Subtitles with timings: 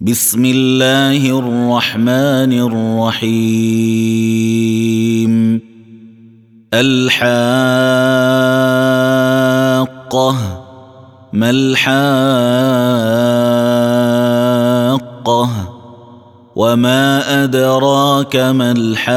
[0.00, 3.32] بسم الله الرحمن الرحيم.
[6.74, 7.16] الحاقة.
[11.32, 11.90] ما الحاقة؟
[16.56, 19.16] وما أدراك ما الحاقة؟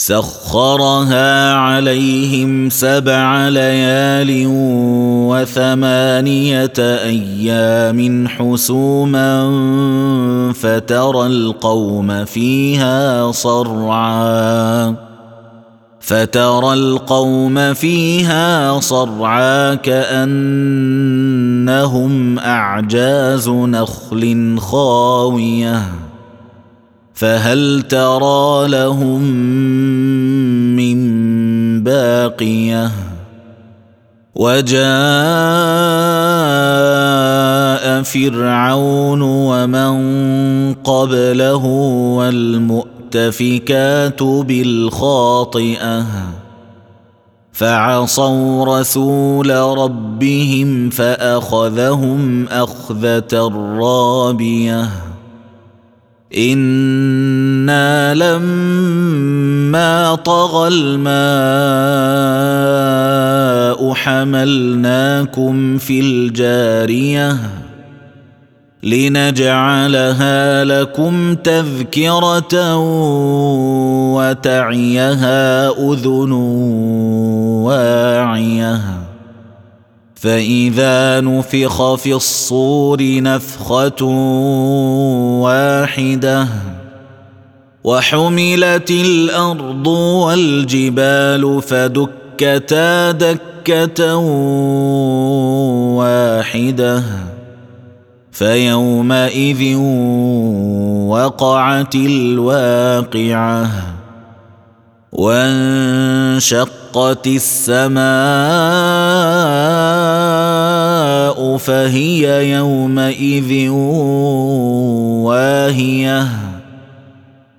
[0.00, 4.44] سخرها عليهم سبع ليال
[5.26, 9.52] وثمانية أيام حسوما
[10.54, 14.94] فترى القوم فيها صرعا
[16.00, 20.78] فترى القوم فيها صرعا كأنهم
[22.38, 26.07] أعجاز نخل خاوية
[27.18, 29.22] فهل ترى لهم
[30.76, 30.98] من
[31.84, 32.90] باقية؟
[34.34, 34.82] وجاء
[38.02, 39.94] فرعون ومن
[40.74, 41.64] قبله
[42.16, 46.06] والمؤتفكات بالخاطئة.
[47.52, 54.88] فعصوا رسول ربهم فأخذهم أخذة رابية.
[57.68, 61.18] أنا لما طغى الماء
[63.94, 67.36] حملناكم في الجارية
[68.82, 72.76] لنجعلها لكم تذكرة
[74.16, 76.32] وتعيها أذن
[77.62, 78.80] واعية
[80.14, 84.04] فإذا نفخ في الصور نفخة
[85.42, 86.48] واحدة
[87.84, 94.16] وحملت الأرض والجبال فدكتا دكة
[95.96, 97.02] واحدة.
[98.32, 99.76] فيومئذ
[101.08, 103.70] وقعت الواقعة
[105.12, 106.56] وانشقت
[107.26, 107.98] السماء
[111.56, 113.70] فهي يومئذ
[115.26, 116.47] واهية.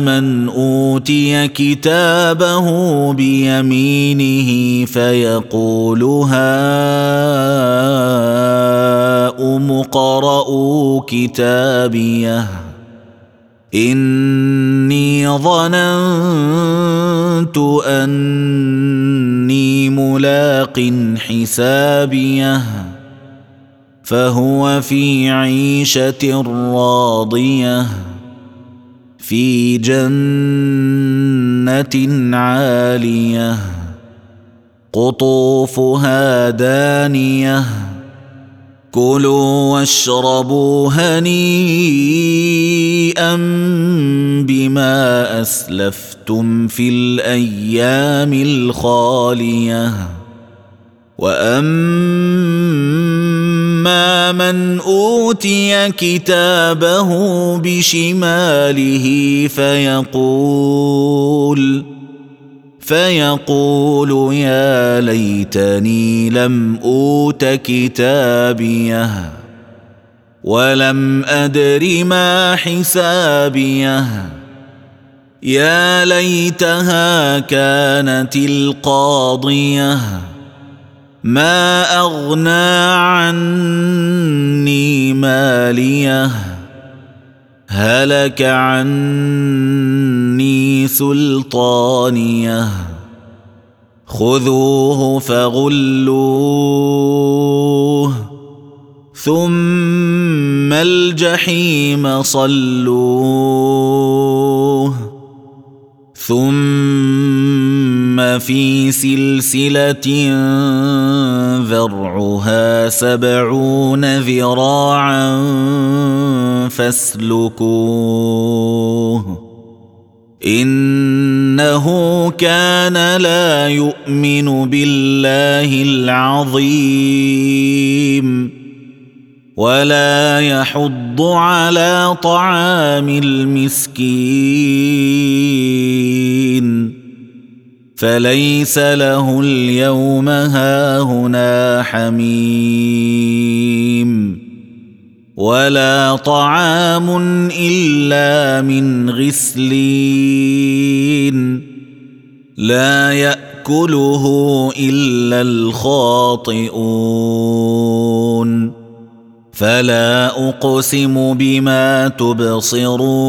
[0.00, 2.66] من أوتي كتابه
[3.12, 6.28] بيمينه فيقول هاؤم
[9.72, 12.46] اقرءوا كتابيه.
[13.74, 15.78] إني ظننت
[17.86, 20.92] أني ملاق
[21.28, 22.62] حسابيه.
[24.02, 28.07] فهو في عيشة راضية.
[29.28, 30.08] في جنة
[32.36, 33.56] عالية
[34.92, 37.64] قطوفها دانية.
[38.92, 41.36] كلوا واشربوا هنيئا
[44.46, 49.92] بما أسلفتم في الأيام الخالية.
[51.18, 53.27] وأما
[54.32, 57.08] من اوتي كتابه
[57.58, 59.06] بشماله
[60.58, 61.84] فيقول
[62.80, 69.32] فيقول يا ليتني لم اوت كتابيه
[70.44, 74.04] ولم ادر ما حسابيه
[75.42, 79.98] يا ليتها كانت القاضيه
[81.24, 86.30] ما أغنى عني ماليه
[87.68, 89.28] هلك عني
[90.88, 92.88] سلطانيه.
[94.08, 96.08] خذوه فغلوه
[99.14, 102.94] ثم الجحيم صلوه
[106.14, 106.97] ثم
[108.38, 110.32] في سلسلة
[111.62, 115.38] ذرعها سبعون ذراعا
[116.68, 118.18] فاسلكوه
[120.46, 121.86] إنه
[122.30, 127.38] كان لا يؤمن بالله العظيم
[129.56, 133.98] ولا يحض على طعام المسكين
[137.98, 143.28] فليس له اليوم هاهنا حميم
[145.36, 147.10] ولا طعام
[147.58, 150.58] إلا من غسلين
[152.56, 154.24] لا يأكله
[154.78, 156.78] إلا الخاطئون
[159.52, 163.28] فلا أقسم بما تبصرون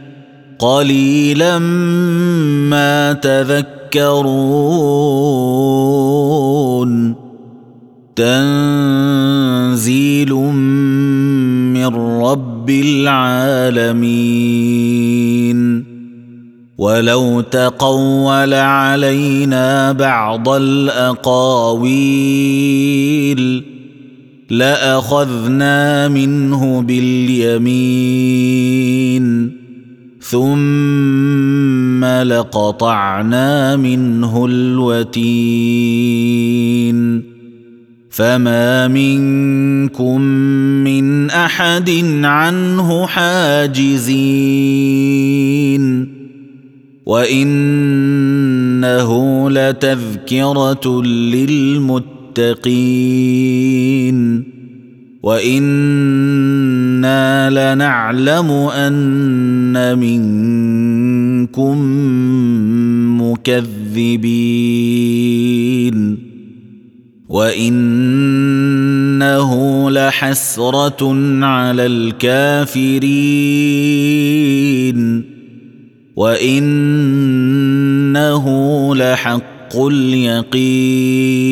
[0.61, 1.59] قليلا
[2.69, 4.41] ما تذكرون.
[8.15, 9.43] تنزيل
[11.73, 14.11] من رب العالمين.
[16.77, 21.81] ولو تقول علينا بعض الأقاويل
[24.49, 27.61] لأخذنا منه باليمين.
[30.31, 35.41] ثم لقطعنا منه الوتين
[38.09, 40.21] فما منكم
[40.83, 41.89] من احد
[42.23, 44.21] عنه حاجزين
[47.05, 48.29] وانه
[49.49, 52.11] لتذكره للمتقين
[55.23, 57.13] وأنا
[57.49, 61.77] لنعلم ان منكم
[63.21, 64.71] مكذبين
[67.29, 68.21] وانه
[69.91, 71.13] لحسره
[71.45, 73.31] على الكافرين
[76.15, 77.65] وانه
[78.95, 81.51] لحق اليقين